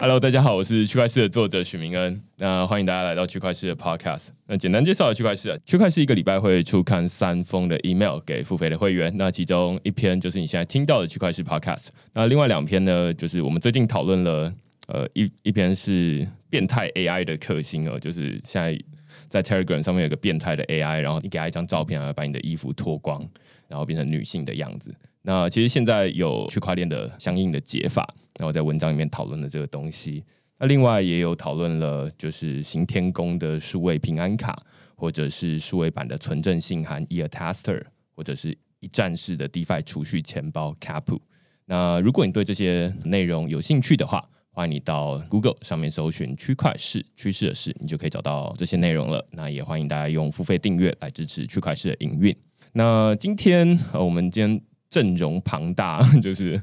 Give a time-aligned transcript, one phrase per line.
[0.00, 2.22] Hello，大家好，我是区块势的作者许明恩。
[2.36, 4.28] 那欢迎大家来到区块势的 Podcast。
[4.46, 9.14] 那简单介绍区块势啊，区块势一个礼拜会出刊三封的 email 给付费的会员。
[9.18, 11.88] 那其中一篇就是你现在听到的区块势 Podcast。
[12.14, 14.50] 那另外两篇呢，就是我们最近讨论了，
[14.86, 18.80] 呃，一一篇是变态 AI 的克星哦，就是现在
[19.28, 23.22] 在 Telegram 上面有个变态的 AI，然后你给他一张照片，然后把你的衣服脱光，
[23.68, 24.94] 然后变成女性的样子。
[25.22, 28.14] 那其实现在有区块链的相应的解法。
[28.38, 30.24] 然后在文章里面讨论了这个东西，
[30.58, 34.62] 那另外也有讨论了，就是行天宫的数位平安卡，
[34.94, 37.82] 或者是数位版的存证信函 eAttester，
[38.16, 41.20] 或者是一站式的 DeFi 储蓄钱包 （Capu）。
[41.66, 49.28] 那如果你对这些内容有兴趣的话，欢迎你到 Google 上面搜寻区块势趋势的势，你就可以找到这些内容了。
[49.32, 52.34] 那也欢迎大家用付费订阅来支持区块势的营运。
[52.72, 54.60] 那今天呃，我们今天
[54.90, 56.60] 阵容庞大， 就是。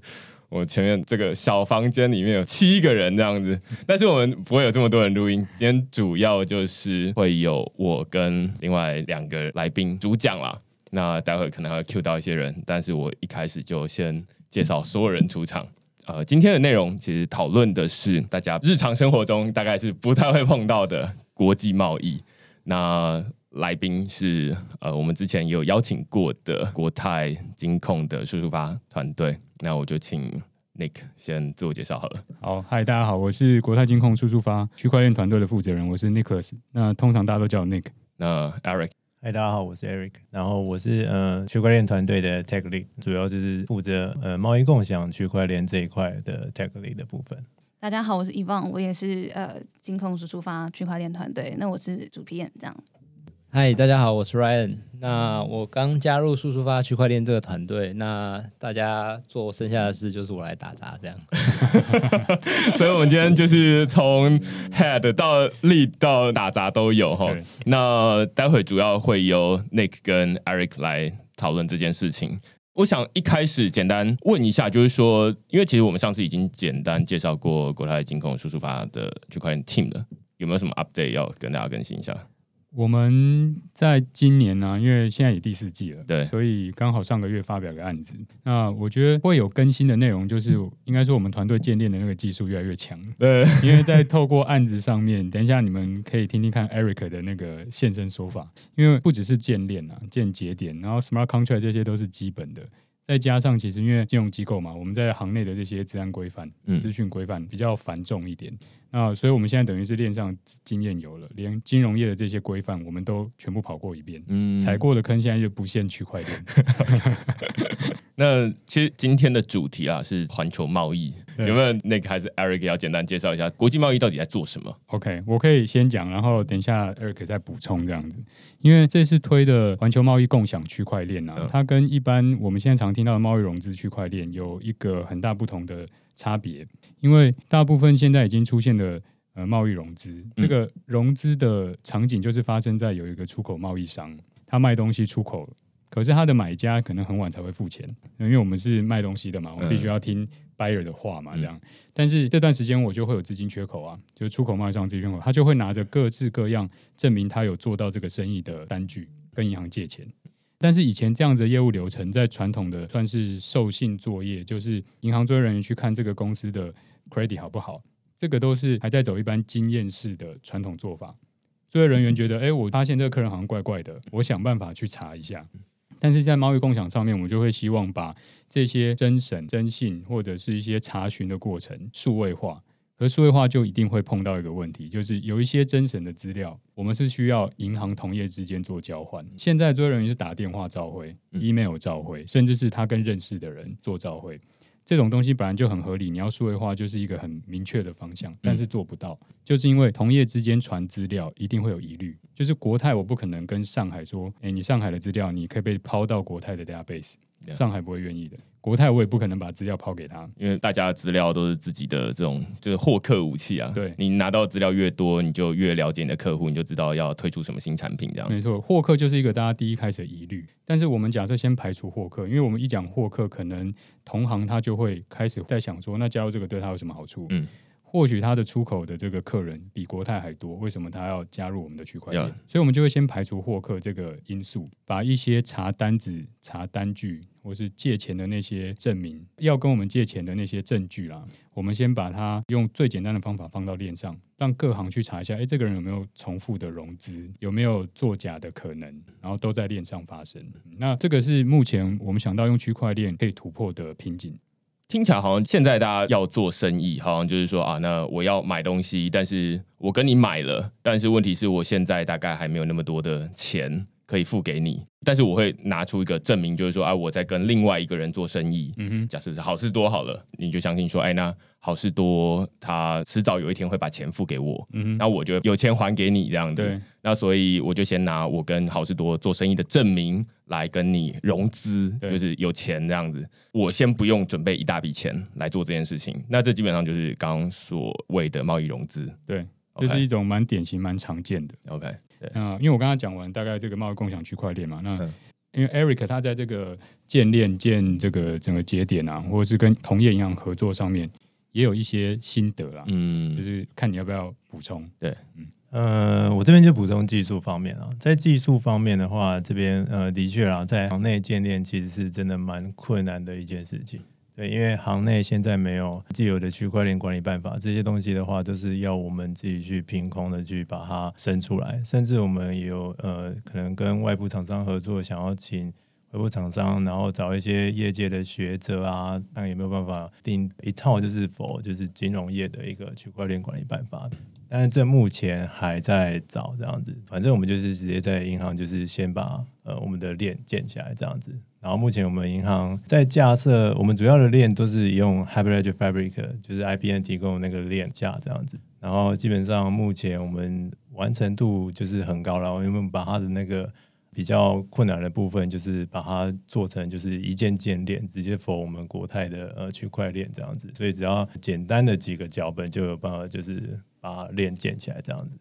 [0.49, 5.45] 我前面这个小房间里面有七个人这样子，但是我们不会有这么多人录音。
[5.57, 10.57] 今天主要就是会有我跟另外两个来宾主讲啦。
[10.91, 15.67] 那待会可能会 Q 到一些人，但是我一开始就先介绍所有人出场。
[16.05, 22.17] 呃，今天的内容其实讨论的是大家日常生活中大概是不太会碰到的国际贸易。
[22.63, 23.21] 那
[23.57, 29.37] 来宾是呃，我们之前有邀请过的国泰金控的输出发团队。
[29.59, 30.41] 那我就请
[30.77, 32.23] Nick 先自我介绍好了。
[32.39, 36.51] 好，嗨，大家好，我是国泰金控输出发区块链团队的负责人，我是 Nicholas。
[36.71, 37.85] 那通常大家都叫我 Nick。
[38.17, 38.91] 那 Eric，
[39.21, 40.11] 嗨，大家好，我是 Eric。
[40.29, 47.43] 然后我是呃区块链团队的 Tech Lead，主要就是负责呃贸易共享区块链这一块的 Tech Lead 的部分。
[47.79, 51.55] 大家好，我是 Yvonne，我也是呃金控输出发区块链团队。
[51.57, 52.75] 那我是主 PM 这样。
[53.49, 54.77] 嗨，大家好，我是 Ryan。
[54.99, 61.17] 那我刚加入速速发区块链这个团队，那大家做剩下的事就是我来打杂这样。
[62.77, 64.37] 所以，我们今天就是从
[64.71, 67.33] Head 到 Lead 到打杂都有哈。
[67.65, 72.39] 那待会主要会由 Nick 跟 Eric 来讨论这件事情。
[72.73, 80.05] 我想一开始简单问一下，就是说，因为其实我们上次已经简单介绍过国泰金控速速发的区块链 Team 了，
[80.35, 82.13] 有没有什么 Update 要跟大家更新一下？
[82.77, 88.13] 我们在今年呢、啊，因为现在也第四季了，对，所以刚好上个月发表个案子。
[88.43, 90.51] 那我觉得会有更新的内容，就是
[90.85, 93.01] 应该说我们团队建链的那个技术越来越强。
[93.17, 98.47] 对，因为在透过案子上面，等一下你们可以听听看 Eric 的那个现身说法。
[98.75, 102.61] 因为不只是建链啊，建节点，然后 Smart Contract 这些都是基本的。
[103.07, 108.53] 再加上，其实因为金融机构嘛，我们在行内的这些治安规范、资讯规范比较繁重一点，
[108.91, 116.45] 那所以我们现在等于是链上经验有了，连金融业的这些规范我们都全部跑过一遍，嗯，踩过的坑现在就不限区块链。
[118.19, 128.17] 那其实今天的主题啊是环球贸易，有没有那个还是 Eric 要简单介绍一下国际贸易到底在做什么？OK，我可以先讲，然后等一下 Eric 再补充这样子。
[128.61, 136.65] 因为这次推的环球贸易共享区块链啊，它跟一般我们现在常听到的贸易融资区块链有一个很大不同的差别。
[136.99, 139.01] 因为大部分现在已经出现的
[139.33, 145.49] 呃贸易融资，这个融资的场景就是发生在有一个出口贸易商，他卖东西出口。
[145.89, 147.87] 可是他的买家可能很晚才会付钱，
[148.19, 150.27] 因为我们是卖东西的嘛，我们必须要听
[150.57, 151.59] buyer 的话嘛，这样。
[151.93, 160.05] 但是这段时间我就会有资金缺口啊，就是出口贸易商资金缺口，他就会拿着各式各样证明他有做到这个生意的单据跟银行借钱。
[160.59, 166.71] 但是以前这样子的业务流程，在传统的算是授信作业，就是银行作业人员去看这个公司的
[167.09, 167.81] credit 好不好，
[168.17, 171.15] 这个都是还在走一般经验式的传统做法。
[171.69, 175.47] 作业人员觉得，哎，我发现这个客人好像怪怪的，我想办法去查一下。
[175.99, 178.15] 但是在贸易共享上面，我们就会希望把
[178.47, 182.63] 这些真审、真信或者是一些查询的过程数位化。
[182.99, 189.23] 而数位化就一定会碰到一个问题，就是有一些真审的资料，我们是需要银行同业之间做交换。
[189.35, 194.39] 现在作业人员是打电话召会、email 召会，甚至是他跟认识的人做召会。
[194.87, 202.17] 这种东西本来就很合理，你要数位化就是一个很明确的方向，但是做不到，就是因为同业之间传资料一定会有疑虑。
[202.33, 207.15] 就是国泰，我不可能跟上海说，哎，你上海的资料你可以被抛到国泰的 database。
[207.53, 213.71] 上海不会愿意的，国泰我也不可能把资料抛给他，因为大家的资料都是自己的这种就是获客武器啊。
[213.73, 218.29] 对，你拿到资料越多，你就越了解你的客户，你就知道要推出什么新产品这样。
[218.29, 220.45] 没错，获客就是一个大家第一开始的疑虑。
[220.65, 223.73] 但是我们假设先排除获客，因为我们一讲获客，可能
[224.03, 227.27] 同行他就会开始在想说，那加入这个对他有什么好处？
[227.29, 227.47] 嗯，
[227.89, 250.45] 或许他的出口的这个客人比国泰还多，为什么他要加入我们的区块链.所以，我们就会先排除获客这个因素，把一些查单子、查单据或是借钱的那些证明，要跟我们借钱的那些证据啦，我们先把它用最简单的方法放到链上，让各行去查一下，哎，这个人有没有重复的融资，有没有作假的可能，然后都在链上发生。
[250.77, 254.37] 那这个是目前我们想到用区块链可以突破的瓶颈。
[254.87, 268.73] 听起来好像现在大家要做生意，好像就是说啊，那我要买东西，但是我跟你买了，但是问题是我现在大概还没有那么多的钱可以付给你，但是我会拿出一个证明，就是说啊，我在跟另外一个人做生意。
[268.77, 276.63] 嗯哼，假设是好事多好了，你就相信说，哎，那好事多他迟早有一天会把钱付给我，嗯哼，那我就有钱还给你这样子。
[276.63, 280.25] 对，那所以我就先拿我跟好事多做生意的证明。
[280.47, 283.29] 来跟你融资，就是有钱这样子。
[283.51, 289.11] 我先不用准备一大笔钱来做这件事情，那这基本上就是刚刚所谓的贸易融资。
[289.25, 289.45] 对，
[289.75, 291.53] 这是一种蛮典型、蛮常见的。
[291.67, 291.93] OK，
[292.33, 294.97] 嗯，因为我刚刚讲完大概这个贸易共享区块链嘛，那
[295.53, 296.77] 因为 Eric 他在这个
[297.07, 301.09] 建链建这个整个节点啊，或者是跟同业银行合作上面，
[301.51, 302.83] 也有一些心得啦。
[302.87, 304.87] 嗯，就是看你要不要补充。
[304.99, 305.45] 对，嗯。
[305.69, 313.99] 呃，我这边就补充技术方面啊，在技术方面的话，这边呃的确啊，在行内建链其实是真的蛮困难的一件事情。
[314.37, 325.73] 对，因为行内现在没有既有的区块链管理办法，这些东西的话都是要我们自己去凭空的去把它生出来，甚至我们也有呃可能跟外部厂商合作，想要请
[326.11, 334.07] 外部厂商，然后找一些业界的学者啊，看有没有办法定一套就是否就是金融业的一个区块链管理办法。
[334.49, 341.31] 但是这目前还在找这样子，反正我们就是直接在银行，就是先把呃我们的链建起来这样子。
[341.59, 348.57] 然后目前我们银行在架设，我们主要的链都是用 Hyperledger Fabric，就是 IBM 提供那个链架这样子。
[348.79, 353.69] 然后基本上目前我们完成度就是很高了，因为我们把它的那个
[354.13, 360.71] 比较困难的部分，就是把它做成就是一键建链，直接 for 我们国泰的呃区块链这样子。
[360.73, 363.77] 所以只要简单的几个脚本就有办法就是。
[364.07, 365.39] 把链建起来，这样子。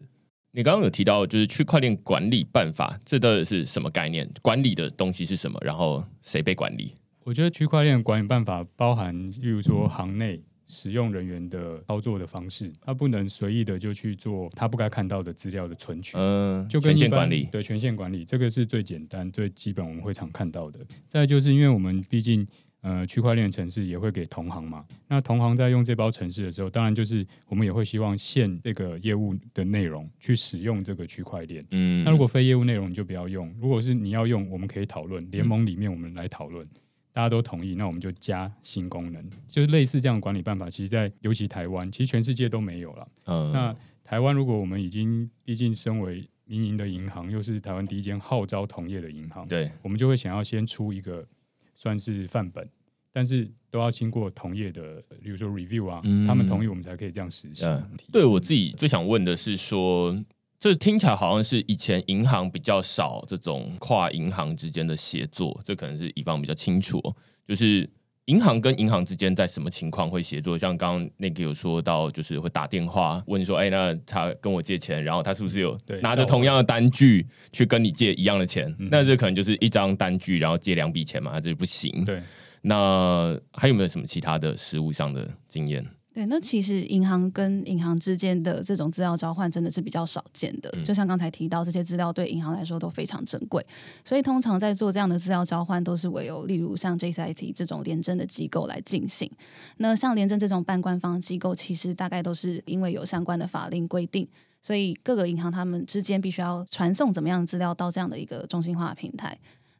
[0.51, 4.27] 你刚刚有提到，就是区块链管理办法，这到底是什么概念？
[4.41, 5.59] 管理的东西是什么？
[5.63, 6.95] 然后谁被管理？
[7.23, 16.17] 我觉得区块链管理办法包含，例如说行内使用人员的操作的方式，他不能随意的就去做他不该看到的资料的存取。
[16.17, 20.79] 嗯，就跟权限管理，对，权限管理，这个是最简单、最基本，我们会常看到的。
[21.07, 22.47] 再就是因为我们毕竟。
[22.87, 24.85] 呃，区块链城市也会给同行嘛。
[25.09, 31.61] 那同行在用这包城市的时候，当然就是我们也会希望限这个业务的内容去使用这个区块链。
[31.71, 33.53] 嗯，那如果非业务内容你就不要用。
[33.59, 36.65] 如果是你要用，我们可以讨论联盟里面我们来讨论，
[37.11, 40.69] 大家都同意，那我们就加新功能，就是类似这样的管理办法。
[40.69, 43.07] 其实，在尤其台湾，其实全世界都没有了。
[43.25, 51.27] 嗯，那台湾如果我们已经毕竟身为民营的银行，又是台湾第一间号召同业的银行，对，我们就会想要先出一个。
[51.79, 52.67] 算是范本，
[53.17, 57.65] 但是都要经过同业的，比如说 review 啊，嗯、他们同意我们才可以这样实施。
[57.65, 57.83] 嗯、
[58.13, 60.15] 对我自己最想问的是说，
[60.59, 67.01] 这听起来好像是以前银行比较少这种跨银行之间的协作，这可能是以方比较清楚，
[67.47, 67.89] 就是。
[68.27, 70.57] 银行跟银行之间在什么情况会协作？
[70.57, 78.75] 像刚刚那个有说到，就是会打电话问说：“哎，那他跟我借钱，然后他是不是有拿着同样的单据去跟你借一样的钱？
[78.91, 82.21] 那这可能就是一张单据，然后借两笔钱嘛，这就不行。”对，
[82.67, 85.85] 那还有没有什么其他的实物上的经验？
[86.13, 90.69] 对，那其实银行跟银行之间的这种资料交换真的是比较少见的。
[90.83, 93.63] 就像刚才提到，这些资料对银行来说都非常珍贵，
[94.03, 99.31] 所以通常在做这样的资料交换，都是唯有例如像 JCIT 这种廉政的机构来进行。
[99.77, 104.27] 那像廉政这种半官方机构，其实大概都是因为有相关的法令规定，
[104.63, 109.37] 所以各个银行他们之间必须要传送怎么样的资料到这样的一个中心化平台。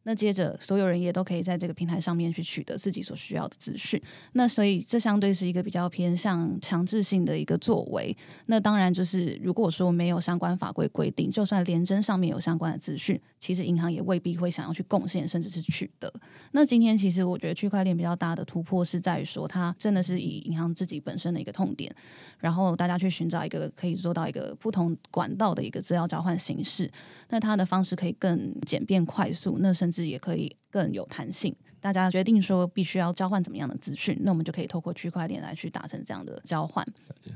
[0.10, 4.02] 那接着，所有人也都可以在这个平台上面去取得自己所需要的资讯。
[4.32, 8.16] 那所以，这相对是一个比较偏向强制性的一个作为。
[8.46, 16.10] 那当然，就是如果说没有相关法规规定，就算联征上面有相关的资讯，其实银行也未必会想要去贡献，甚至是取得。
[16.54, 21.94] 那今天，其实我觉得区块链比较大的突破是在于说，它真的是以银行自己本身的一个痛点，
[22.40, 26.90] 然后大家去寻找一个可以做到一个不同管道的一个资料交换形式。
[27.28, 30.56] 那它的方式可以更简便快速，那甚至也可以。
[30.78, 31.56] 更有弹性。
[31.80, 36.86] 大家决定说必须要交换怎么样的资讯，那我们就可以透过区块链来去达成这样的交换。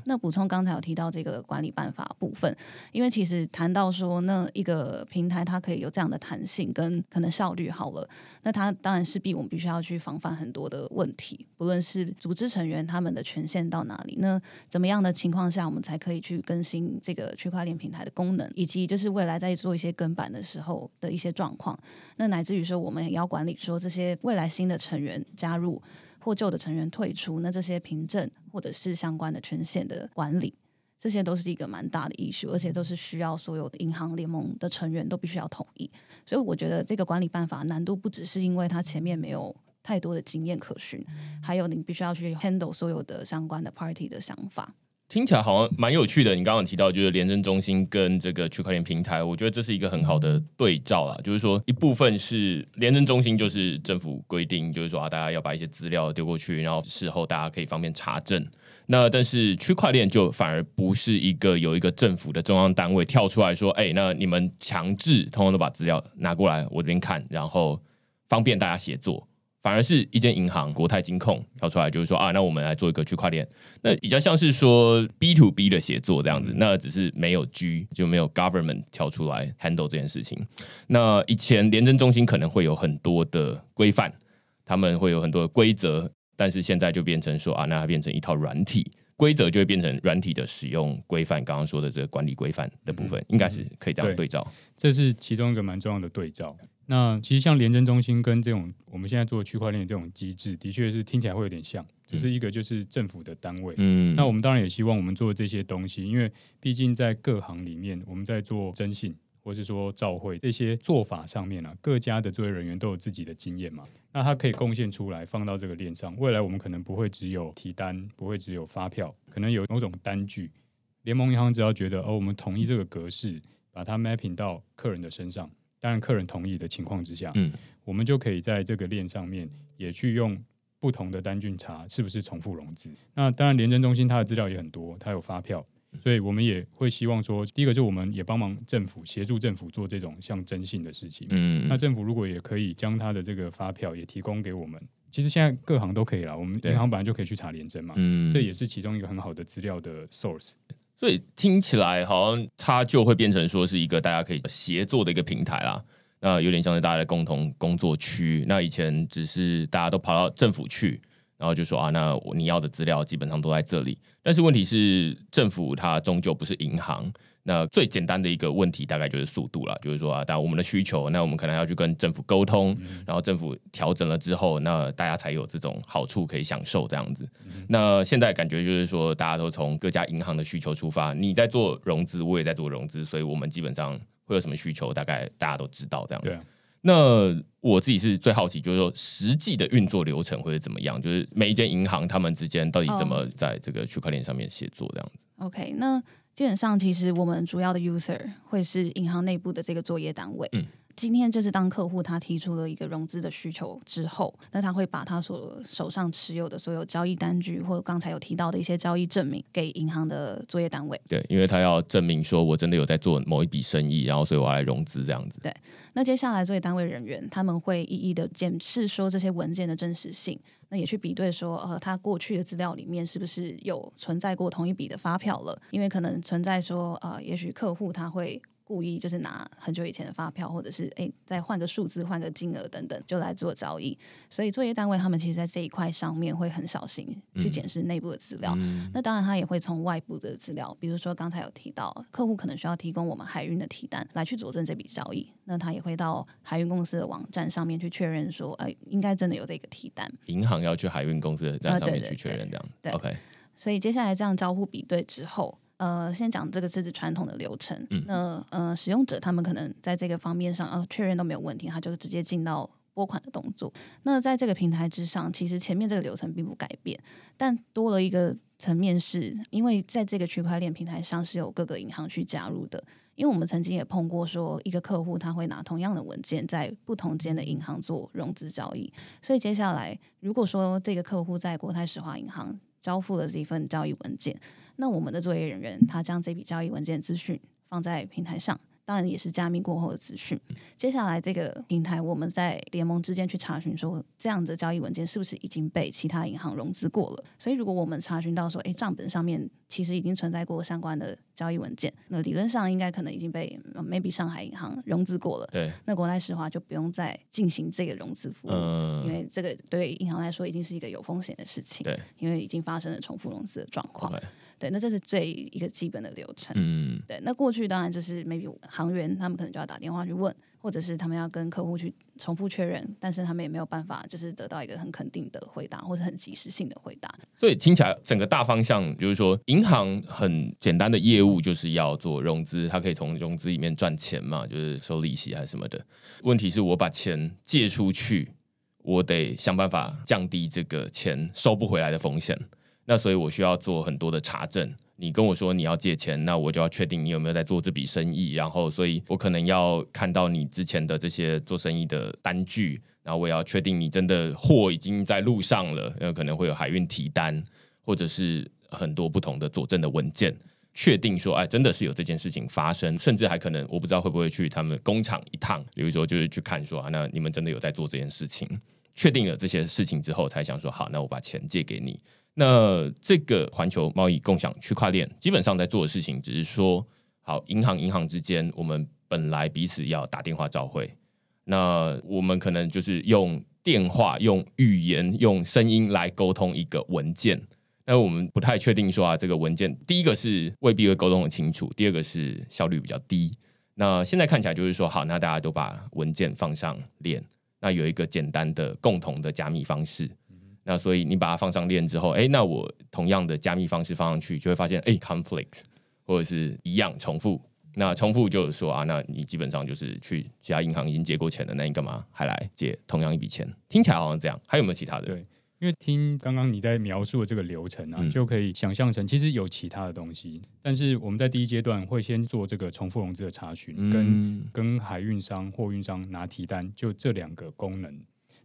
[0.04, 2.54] 那补充刚才有提到这个管理办法部分，
[2.90, 8.06] 因为其实谈到说那一个平台它可以有这样的弹性跟可能效率好了，
[8.42, 21.78] 那它当然势必我们必须要去防范很多的问题，不论是组织成员他们的权限到哪里，那怎么样的情况下我们才可以去更新这个区块链平台的功能，以及就是未来在做一些跟版的时候的一些状况，
[22.16, 25.80] 那乃至于说我们也要管理说这些未来新的成员加入
[26.18, 30.52] 或旧的成员退出，那这些凭证或者是相关的权限的管理，
[30.98, 35.90] 这些都是一个蛮大的 issue，而且都是需要所有的银行联盟的成员都必须要同意。
[36.26, 41.02] 所以我觉得这个管理办法难度不只是因为它前面没有太多的经验可循，
[41.42, 44.74] 还有你必须要去 handle 所有的相关的 party 的想法。
[45.12, 46.34] 听起来好像蛮有趣的。
[46.34, 51.14] 你刚刚提到就是联征中心跟这个区块链平台，我觉得这是一个很好的对照啦。
[51.22, 58.42] 就是说，一部分是联征中心，就是政府规定，就是说啊，大家要把一些资料丢过去，然后事后大家可以方便查证。
[58.86, 67.78] 那但是区块链就反而不是一个有一个政府的中央单位跳出来说，哎，那你们强制通通都把资料拿过来我这边看，然后
[68.30, 69.28] 方便大家协作。
[69.62, 73.46] 反而是一间银行国泰金控跳出来，就是说啊，那我们来做一个区块链，
[73.80, 80.44] 那比较像是说 B to B 的协作这样子，那只是没有 G 就没有 government 跳出来 handle 这件事情。
[80.88, 84.12] 那以前廉政中心可能会有很多的规范，
[84.64, 91.44] 他们会有很多的规则，但是现在就变成说啊，那它变成一套软体规则，就会变成软体的使用规范。
[91.44, 94.44] 刚刚说的这个管理规范的部分，嗯、应该是可以这样对照。
[94.76, 96.56] 这是其中一个蛮重要的对照。
[96.86, 103.74] 那其实像联征中心跟这种我们现在做的区块链这种机制，的确是听起来会有点像，只是一个就是政府的单位。
[103.78, 116.14] 嗯，那我们当然也希望我们做的这些东西，因为毕竟在各行里面，我们在做征信或是说照会这些做法上面啊，各家的作业人员都有自己的经验嘛，那他可以贡献出来放到这个链上。
[116.16, 120.50] 未来我们可能不会只有提单，不会只有发票，可能有某种单据。
[121.02, 123.40] 联盟银行只要觉得哦，我们同意这个格式，
[123.72, 125.50] 把它 mapping 到客人的身上。
[125.82, 127.52] 当然，客人同意的情况之下，嗯，
[127.84, 130.40] 我们就可以在这个链上面也去用
[130.78, 132.88] 不同的单据查是不是重复融资。
[133.14, 135.66] 那当然，联征中心它的资料也很多，它有发票，
[136.00, 141.26] 所以我们也会希望说，第一个就是我们也帮忙政府协助政府做这种像征信的事情。
[141.30, 146.38] 嗯，那政府如果也可以将它的这个发票也提供给我们，其实现在各行都可以了。
[146.38, 150.52] 我们银行本来就可以去查联征嘛，嗯，这也是其中一个很好的资料的 source。
[151.02, 155.76] 所以听起来好像它就会变成说是一个大家可以协作的一个平台啦。
[156.20, 158.44] 那有点像是大家的共同工作区。
[158.46, 161.02] 那以前只是大家都跑到政府去，
[161.38, 163.98] 然后就说啊，那你要的资料基本上都在这里。
[164.22, 167.12] 但是问题是，政府它终究不是银行。
[167.44, 177.28] 那最简单的一个问题大概就是速度了，就是说啊，当我们的需求，那我们可能要去跟政府沟通，然后政府调整了之后，那大家才有这种好处可以享受这样子。
[177.68, 186.28] 那现在感觉就是说，大家都从各家银行的需求出发，你在做融资，我也在做融资，所以我们基本上会有什么需求，大概大家都知道这样子。
[186.28, 186.40] 对啊。
[186.84, 191.02] 那我自己是最好奇，就是说实际的运作流程会是怎么样？
[191.02, 196.00] 就是每一间银行他们之间到底怎么在这个区块链上面协作这样子？OK，那。
[196.34, 200.48] 基本上，其实我们主要的 user 会是银行内部的这个作业单位。
[200.94, 211.00] 今天就是当客户他提出了一个融资的需求之后，那他会把他所手上持有的所有交易单据，或者刚才有提到的一些交易证明给银行的作业单位。
[211.08, 215.40] 对，因为他要证明说我真的有在做某一笔生意，然后所以我要来融资这样子。
[215.42, 215.54] 对，
[215.94, 220.38] 那接下来作业单位人员他们会一一的检视说这些文件的真实性。
[220.68, 225.60] 那也去比对说，呃，他过去的资料里面是不是有存在过同一笔的发票了？
[225.70, 228.40] 因为可能存在说，呃，也许客户他会。
[228.72, 233.96] 故意就是拿很久以前的发票，或者是哎，再换个数字、换个金额等等，就来做交易。
[234.30, 238.54] 所以作业单位他们其实，在这一块上面会很小心去检视内部的资料。
[238.56, 245.30] 嗯、那当然，他也会从外部的资料，比如说刚才有提到，客户可能需要提供我们海运的提单来去佐证这笔交易。
[245.44, 250.10] 那他也会到海运公司的网站上面去确认说，哎，应该真的有这个提单。
[250.24, 252.68] 银行要去海运公司的站上面去确认这样。
[252.80, 253.14] 对，OK。
[253.54, 255.58] 所以接下来这样交互比对之后。
[255.82, 257.76] 呃，先讲这个是指传统的流程。
[257.90, 263.72] 嗯、那呃，使用者他们可能在这个方面上，呃，确认都没有问题，他就直接进到拨款的动作。
[264.04, 266.96] 那在这个平台之上，其实前面这个流程并不改变，
[267.36, 272.80] 但多了一个层面是，因为在这个区块链平台上是有各个银行去加入的。
[273.16, 284.38] 因为我们曾经也碰过，说一个客户他会拿同样的文件在不同间的银行做融资交易，所以接下来如果说这个客户在国泰石化银行交付了这份交易文件。
[284.76, 290.38] 那我们的作业人员，他将这笔交易文件资讯放在平台上，当然也是加密过后的资讯。
[290.76, 297.24] 接下来这个平台，我们在联盟之间去查询说，这样的交易文件是不是已经被其他银行融资过了？
[297.38, 305.46] 所以如果我们查询到说，诶，账本上面其实已经存在过相关的交易文件，那理论上应该可能已经被 maybe 上海银行融资过了。
[305.52, 311.84] 对，那国泰石化就不用再进行这个融资服务，嗯、因为这个对银行来说已经是一个有风险的事情。
[311.84, 314.12] 对，因为已经发生了重复融资的状况。
[314.12, 314.22] Okay.
[314.62, 316.54] 对，那这是最一个基本的流程。
[316.56, 317.18] 嗯，对。
[317.24, 327.12] 那过去当然就是 maybe 行员他们可能就要打电话去问，或者是他们要跟客户去重复确认，但是他们也没有办法就是得到一个很肯定的回答，或者很及时性的回答。
[327.36, 335.84] 所以听起来整个大方向就是说，银行很简单的业务就是要做融资，它可以从融资里面赚钱嘛，就是收利息还是什么的。
[336.22, 338.30] 问题是我把钱借出去，
[338.84, 342.38] 我得想办法降低这个钱收不回来的风险。
[342.84, 344.74] 那所以，我需要做很多的查证。
[344.96, 348.32] 你跟我说你要借钱，那我就要确定你有没有在做这笔生意。
[348.32, 355.92] 然后，所以我可能要看到你之前的这些做生意的单据，然后我也要确定你真的货已经在路上了。
[356.00, 357.42] 有可能会有海运提单，
[357.80, 360.36] 或者是很多不同的佐证的文件，
[360.74, 362.96] 确定说，哎，真的是有这件事情发生。
[362.98, 368.48] 甚至还可能，我不知道会不会去他们工厂一趟，比如说就是去看说，啊，那你们真的有在做这件事情。
[368.94, 371.98] 确定了这些事情之后，才想说，好，那我把钱借给你。
[372.34, 376.86] 那这个环球贸易共享区块链基本上在做的事情，只是说，
[377.20, 380.96] 好，银行银行之间，我们本来彼此要打电话召会，
[381.44, 387.40] 那我们可能就是用电话、用语言、用声音来沟通一个文件。
[387.84, 393.30] 那我们不太确定说啊，这个文件第一个是未必会沟通很清楚，第二个是效率比较低。
[393.74, 397.22] 那现在看起来就是说，好，那大家都把文件放上链，
[397.60, 400.08] 那有一个简单的共同的加密方式。
[400.64, 405.60] 那所以你把它放上链之后，哎，那我同样的加密方式放上去，就会发现，哎，conflict
[406.04, 407.40] 或者是一样重复。
[407.74, 413.50] 那重复就是说啊，那你基本上就是去其他银行已经借过钱了，那你干嘛还来借同样一笔钱？
[413.68, 415.06] 听起来好像这样，还有没有其他的？
[415.06, 415.26] 对，
[415.58, 427.98] 因为听刚刚你在描述的这个流程啊，嗯、就可以想象成其实有其他的东西，但是我们在第一阶段会先做这个重复融资的查询，嗯、跟跟海运商、货运商拿提单，就这两个功能。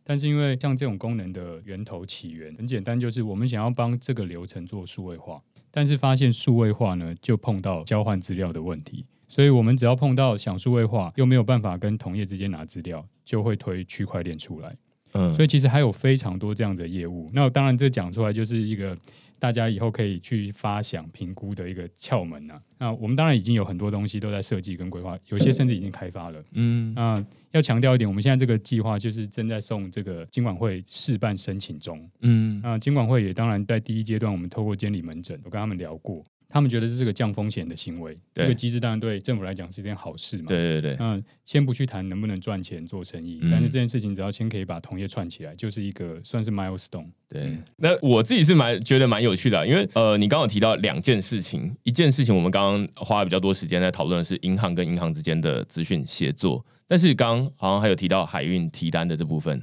[0.07, 14.73] 但是因为像这种功能的源头起源很简单，就是我们想要帮这个流程做数位化，但是发现数位化呢就碰到交换资料的问题，所以我们只要碰到想数位化又没有办法跟同业之间拿资料，就会推区块链出来。
[15.11, 17.29] 嗯，所以其实还有非常多这样的业务。
[17.33, 18.97] 那当然这讲出来就是一个。
[19.39, 22.61] 大家以后可以去发想评估的一个窍门啊。
[22.77, 26.43] 那我们当然已经有很多东西都在设计跟规划，有些甚至已经开发了。
[26.53, 32.09] 嗯，那要强调一点，我们现在这个计划就是正在送这个金管会试办申请中。
[32.21, 36.23] 嗯，那金管会也当然在第一阶段，我们透过监理门诊，我跟他们聊过。
[36.49, 40.45] 他们觉得这是个降风险的行为，对这个机制当然对政府来讲是一件好事嘛。
[40.47, 40.97] 对对对。
[40.99, 47.07] 嗯，先不去谈能不能赚钱做生意，嗯、但是这件事情只要先可以把同业串起来，就是一个算是 milestone。
[47.27, 47.57] 对。
[47.75, 59.61] 那我自己是蛮觉得蛮有趣的，因为呃，你刚刚有提到两件事情，一件事情我们刚刚花了比较多时间在讨论的是银行跟银行之间的资讯协作，但是刚刚好像还有提到海运提单的这部分。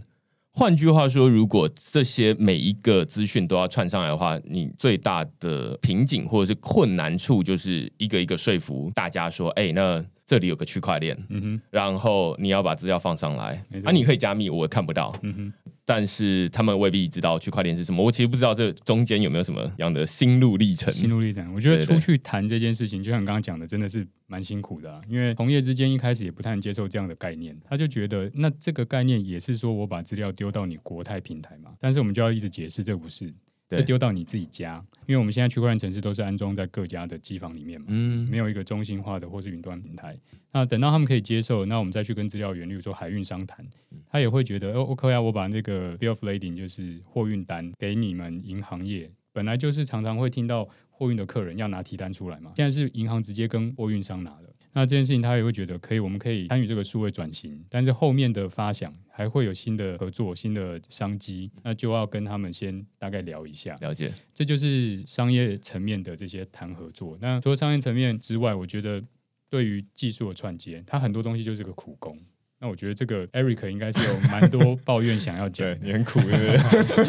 [0.56, 13.80] 换句话说，如果这些每一个资讯都要串上来的话，你最大的瓶颈或者是困难处，就是一个一个说服大家说，哎，那这里有个区块链，嗯哼，然后你要把资料放上来，错。
[13.88, 15.52] 啊，你可以加密，我看不到，嗯哼。
[15.84, 20.92] 但是他们未必知道区块链是什么，我其实不知道这中间有没有什么样的心路历程。
[20.92, 25.00] 心路历程，我觉得出去谈这件事情，就像你刚刚讲的，真的是蛮辛苦的啊。
[25.08, 33.32] 因为同业之间一开始也不太能接受这样的概念，他就觉得那这个概念也是说我把资料丢到你国泰平台嘛，但是我们就要一直解释这不是。
[33.66, 40.16] 这丢到你自己家，因为我们现在区块链城市都是安装在各家的机房里面嘛，嗯，没有一个中心化的或是云端平台。
[40.54, 43.66] 那等到他们可以接受，那我们再去跟资料源，例如说海运商谈，
[44.08, 54.54] 他也会觉得，哦，OK 啊，我把那个 bill of lading 就是货运单给你们银行业，本来就是常常会听到货运的客人要拿提单出来嘛，现在是银行直接跟货运商拿的。
[54.76, 63.76] 那这件事情，他也会觉得可以，我们可以参与这个数位转型，但是后面的发想还会有新的合作、新的商机，那就要跟他们先大概聊一下。
[63.80, 67.16] 了解，这就是商业层面的这些谈合作。
[67.20, 69.00] 那除了商业层面之外，我觉得
[69.50, 72.18] 对于技术的串接，它很多东西就是个苦工。
[72.60, 76.62] 那我觉得这个 Eric 应该是有蛮多 抱怨想要讲，你很苦，对不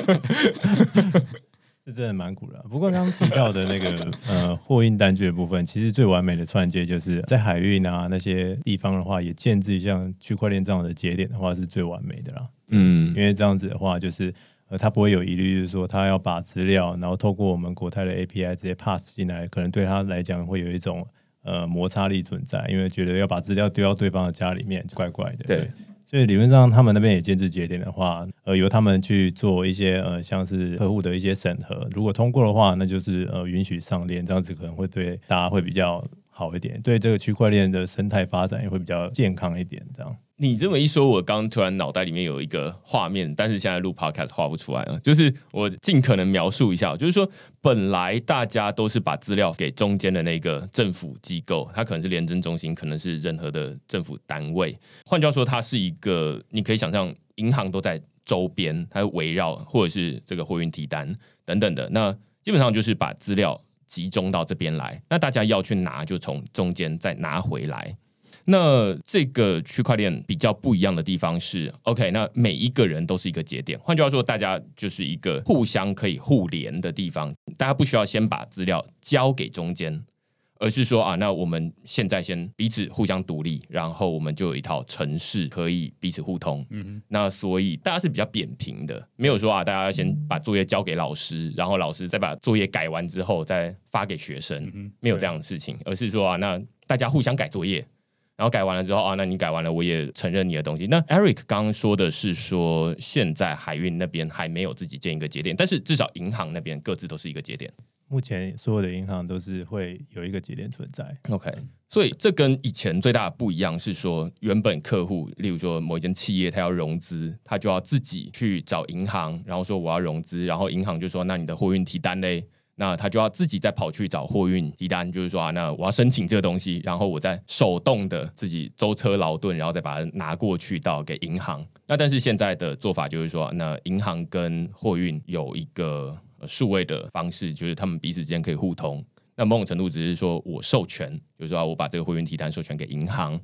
[0.06, 1.22] 对？
[1.86, 12.50] 是真的蛮苦的，不过刚刚提到的那个呃货运单据的部分，其实最完美的串接就是在海运啊那些地方的话，也建置像区块链这样的节点的话，是最完美的啦。
[12.70, 14.34] 嗯，因为这样子的话，就是
[14.68, 21.08] 呃他不会有疑虑，就是说他要把资料，然后透过我们国泰的 API 直接 pass 进来，可能对他来讲会有一种
[21.46, 25.46] 呃摩擦力存在，因为觉得要把资料丢到对方的家里面，怪怪的。
[25.46, 25.72] 对，对，
[26.06, 36.04] 所以理论上他们那边也建制节点的话，呃，由他们去做一些呃像是客户的一些审核，如果通过的话，那就是呃允许上链，这样子可能会对大家会比较
[36.38, 40.14] 好一点，对这个区块链的生态发展也会比较健康一点，这样。
[40.38, 45.00] 你这么一说，我刚突然脑袋里面有一个画面，但是现在录 podcast 画不出来了。
[45.00, 47.26] 就是我尽可能描述一下，就是说，
[47.62, 54.78] 本来大家都是把资料给中间的那个政府机构，它可能是联征中心，可能是任何的政府单位。
[55.06, 61.88] 换句话说，它是一个，你可以想象，银行都在周边，它围绕，或者是这个货运提单等等的。
[61.92, 62.12] 那
[62.44, 67.96] 基本上就是把资料集中到这边来，那大家要去拿，就从中间再拿回来。
[68.48, 77.34] 那这个区块链比较不一样的地方是，OK，那每一个人都是一个节点，换句话说，大家就是一个互相可以互联的地方。
[77.58, 80.04] 大家不需要先把资料交给中间，
[80.60, 86.66] 而是说啊，那我们现在先彼此互相独立，然后我们就有一套城市可以彼此互通。
[86.70, 97.86] 嗯，那所以大家是比较扁平的，没有说啊，大家先把作业交给老师，然后老师再把作业改完之后再发给学生，没有这样的事情，而是说啊，那大家互相改作业。
[98.38, 100.88] 然后改完了之后啊，那你改完了，我也承认你的东西。
[100.88, 107.72] 那 Eric 刚刚说的是说，现在海运那边还没有自己建一个节点，但是至少银行那边各自都是一个节点。
[108.08, 111.18] 目前所有的银行都是会有一个节点存在。
[111.30, 111.52] OK，
[111.90, 122.46] 所以这跟以前最大的不一样是说，原本客户，例如说某一间企业，他要融资，他就要自己去找银行，然后说我要融资，然后银行就说，那你的货运提单嘞？
[122.78, 131.66] 那他就要自己再跑去找货运提单，就是说啊，那我要申请这个东西，然后我再手动的自己舟车劳顿，然后再把它拿过去到给银行。
[131.88, 139.04] 那但是现在的做法就是说，那银行跟货运有一个数位的方式，就是他们彼此之间可以互通。
[139.36, 143.40] 那某种程度只是说我授权，就是说我把这个会员提单授权给银行，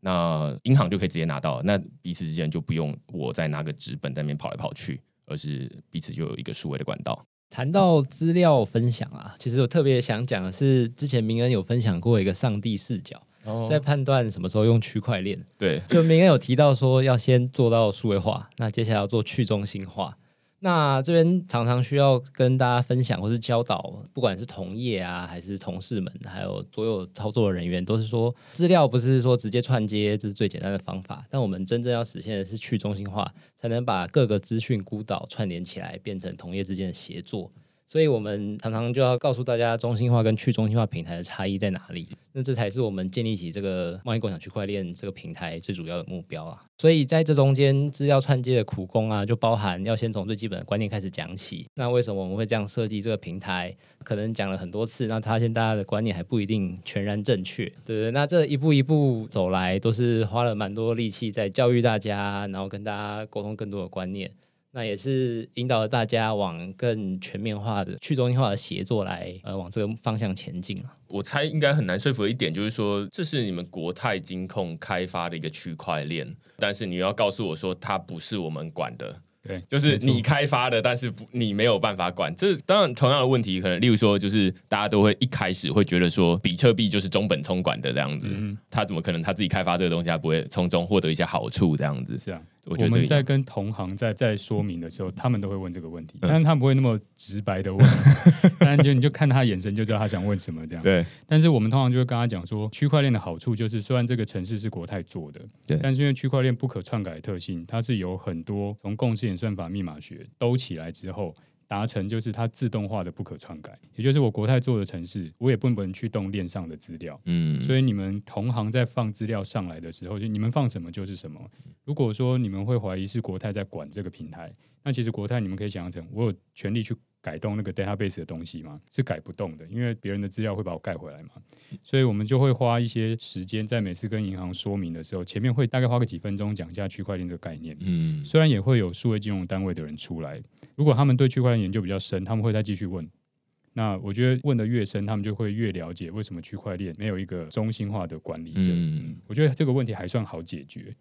[0.00, 7.24] 那银行就可以直接拿到，那彼此之间就不用我再拿个纸本在那边跑来跑去，而是彼此就有一个数位的管道。
[7.48, 15.38] 谈到资料分享啊，其实我特别想讲的是，之前明恩有分享过一个上帝视角，哦、在判断什么时候用区块链。
[15.56, 20.18] 对，就明恩有提到说要先做到数位化，那接下来要做去中心化。
[20.60, 31.24] 那这边常常需要跟大家分享或是教导，不管是同业啊，还是同事们，还有所有操作的人员，都是说资料不是说直接串接，这是最简单的方法。
[31.30, 37.52] 但我们真正要实现的是去中心化，才能把各个资讯孤岛串联起来，变成同业之间的协作。
[37.88, 42.08] 所以我们常常就要告诉大家，中心化跟去中心化平台的差异在哪里？
[42.32, 46.62] 那这才是我们建立起这个贸易共享区块链这个平台最主要的目标啊。
[46.78, 51.64] 所以在这中间，资料串接的苦工啊，就包含要先从最基本的观念开始讲起。
[51.74, 53.74] 那为什么我们会这样设计这个平台？
[54.02, 58.10] 可能讲了很多次，那发现大家的观念还不一定全然正确，对对？
[58.10, 64.30] 那这一步一步走来，都是花了蛮多力气在教育大家，然后跟大家沟通更多的观念。
[64.76, 70.78] 那也是引导大家往更全面化的去中心化的协作来，呃，往这个方向前进。
[71.08, 79.16] 我猜应该很难说服的一点就是说，这是你们国泰金控开发的一个区块链，但是你要告诉我说它不是我们管的。
[79.42, 82.34] 对，就是你开发的，但是不，你没有办法管。
[82.36, 92.18] 这当然同样的问题，可能例如说，就是大家都会一开始会觉得说，比特币就是中本聪管的这样子，嗯，他怎么可能他自己开发这个东西，他不会从中获得一些好处这样子？
[92.18, 92.42] 是啊。
[92.66, 97.86] 我，我们在跟同行在在说明的时候，他们都会问这个问题，但是他不会那么直白的问，
[98.58, 100.82] 但就你就看他眼神就知道他想问什么这样。
[100.82, 111.34] 对，但是我们通常就会跟他讲说，区块链的好处就是，虽然这个城市是国泰做的，对，但是因为区块链不可篡改的特性，它是有很多从共识演算法、密码学都起来之后。
[111.68, 117.20] 达成就是它自动化的不可篡改，也就是我国泰做的城市，我也不能去动链上的资料。
[117.24, 121.40] 嗯，所以你们同行在放资料上来的时候，就你们放什么就是什么。
[121.84, 124.52] 如果说你们会怀疑是国泰在管这个平台，
[124.84, 126.94] 那其实国泰你们可以想象成，我有权利去
[127.26, 128.80] 改动那个 database 的东西吗？
[128.92, 131.30] 是改不动的，因为别人的资料会把我盖回来嘛。
[131.82, 137.76] 所以我们就会花一些时间，在每次跟银行说明的时候，前面会大概花个几分钟讲一下区块链的概念。
[137.80, 140.40] 嗯，虽然也会有数位金融单位的人出来，
[140.76, 143.04] 如果他们对区块链研究比较深，他们会再继续问。
[143.72, 148.70] 那我觉得问的越深，他们就会越了解为什么区块链没有一个中心化的管理者。
[148.72, 150.94] 嗯，我觉得这个问题还算好解决。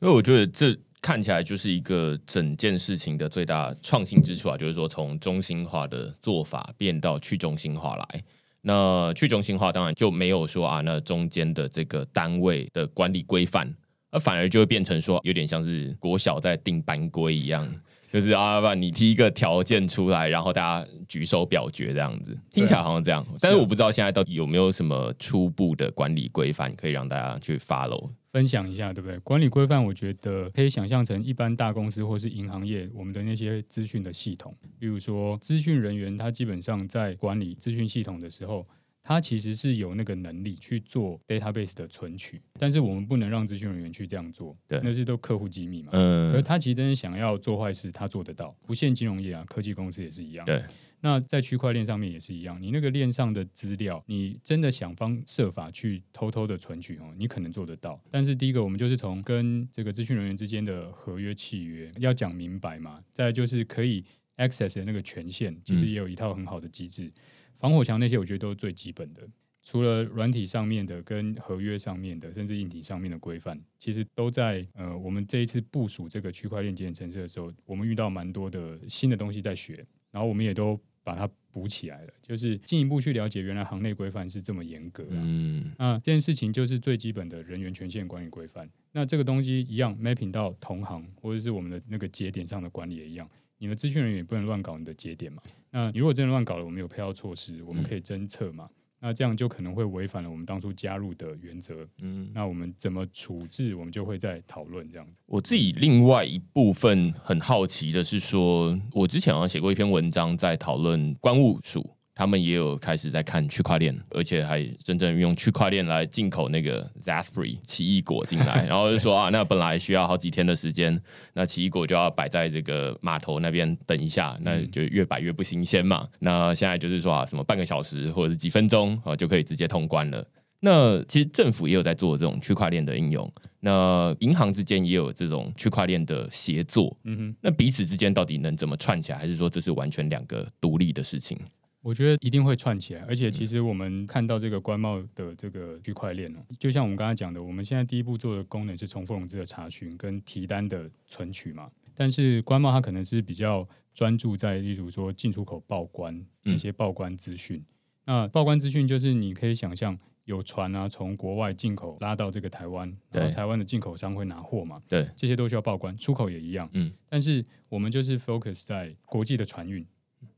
[0.00, 0.76] 因为我觉得这。
[1.02, 8.22] 看起来就是一个整件事情的最大创新之处啊，就是说从中心化的做法变到去中心化来。
[8.62, 13.74] 那去中心化当然就没有说啊，那中间的这个单位的管理规范，
[14.10, 17.66] 而反而就会变成说有点像是国小在定班规一样，
[18.12, 23.26] 就是啊，不，你提一个条件出来，然后大家举手表决这样子，听起来好像这样。
[23.40, 28.10] 但是我不知道现在到底有没有什么初步的管理规范可以让大家去 follow。
[28.32, 29.18] 分享一下，对不对？
[29.20, 38.64] 管理规范，我觉得可以想象成一般大公司或是银行业，我们的那些资讯的系统，比如说资讯人员，他基本上在管理资讯系统的时候，
[39.02, 45.90] 他其实是有那个能力去做 database 的存取，但是我们不能让资讯人员去这样做，对，那是都客户机密嘛。
[45.92, 50.46] 嗯，而他其实真的想要做坏事，他做得到，不限金融业啊，科技公司也是一样。
[50.46, 50.62] 对。
[51.02, 57.98] 那在区块链上面也是一样，你那个链上的资料，你真的想方设法去偷偷的存取哦，你可能做得到。
[58.10, 63.02] 但是第一个，我们就是从跟这个资讯人员之间的合约契约要讲明白嘛。
[63.12, 64.04] 再来就是可以
[64.36, 67.04] access 的那个权限，其实也有一套很好的机制。
[67.04, 67.12] 嗯、
[67.56, 69.26] 防火墙那些，我觉得都是最基本的。
[69.62, 80.78] 除了软体上面的、跟合约上面的，甚至硬体上面的规范，其实都在呃，我们这一次部署这个区块链节点程式的时候，我们遇到蛮多的新的东西在学，然后我们也都。
[81.02, 85.16] 把它补起来了，就是进一步去了解原来行内规范是这么严格啊。
[85.16, 88.68] 嗯，那这件事情就是最基本的人员权限管理规范。
[88.92, 93.28] 那这个东西一样 mapping 到同行或者是我们的那个节点上的管理也一样。
[93.58, 95.42] 你的资讯人员也不能乱搞你的节点嘛。
[95.70, 98.68] 那你如果真的乱搞了，我们有配套措施，我们可以侦测嘛。
[98.72, 101.88] 嗯那这样就可能会违反了我们当初加入的原则。
[102.02, 105.12] 嗯，那我们怎么处置，我们就会再讨论这样子。
[105.26, 111.96] 我自己另外一部分很好奇的是说，我之前好像写过一篇文章，在讨论关务署。
[112.20, 121.00] 他们也有开始在看区块链，而且还真正用区块链来进口那个 Zaspberry 奇异果进来， 然后就说啊，那本来需要好几天的时间，
[121.32, 126.06] 那奇异果就要摆在这个码头那边等一下，那就越摆越不新鲜嘛。
[126.18, 130.22] 那现在就是说啊，什么半个小时或者是几分钟啊，就可以直接通关了。
[130.60, 136.94] 那其实政府也有在做这种区块链的应用，那银行之间也有这种区块链的协作。
[137.04, 141.40] 嗯哼，那彼此之间到底能怎么串起来，还是说这是完全两个独立的事情？
[141.82, 151.70] 我觉得一定会串起来，而且其实我们看到这个官贸的这个区块链哦，就像我们刚才讲的，我们现在第一步做的功能是重复融资的查询跟提单的存取嘛。
[151.94, 157.58] 但是官贸它可能是比较专注在，例如说进出口报关一些报关资讯。
[157.58, 157.64] 嗯、
[158.04, 166.68] 那报关资讯就是你可以想象有船啊从国外进口拉到这个台湾，然后台湾的进口商会拿货嘛，对，这些都需要报关，出口也一样。
[166.74, 169.82] 嗯，但是我们就是 focus 在国际的船运。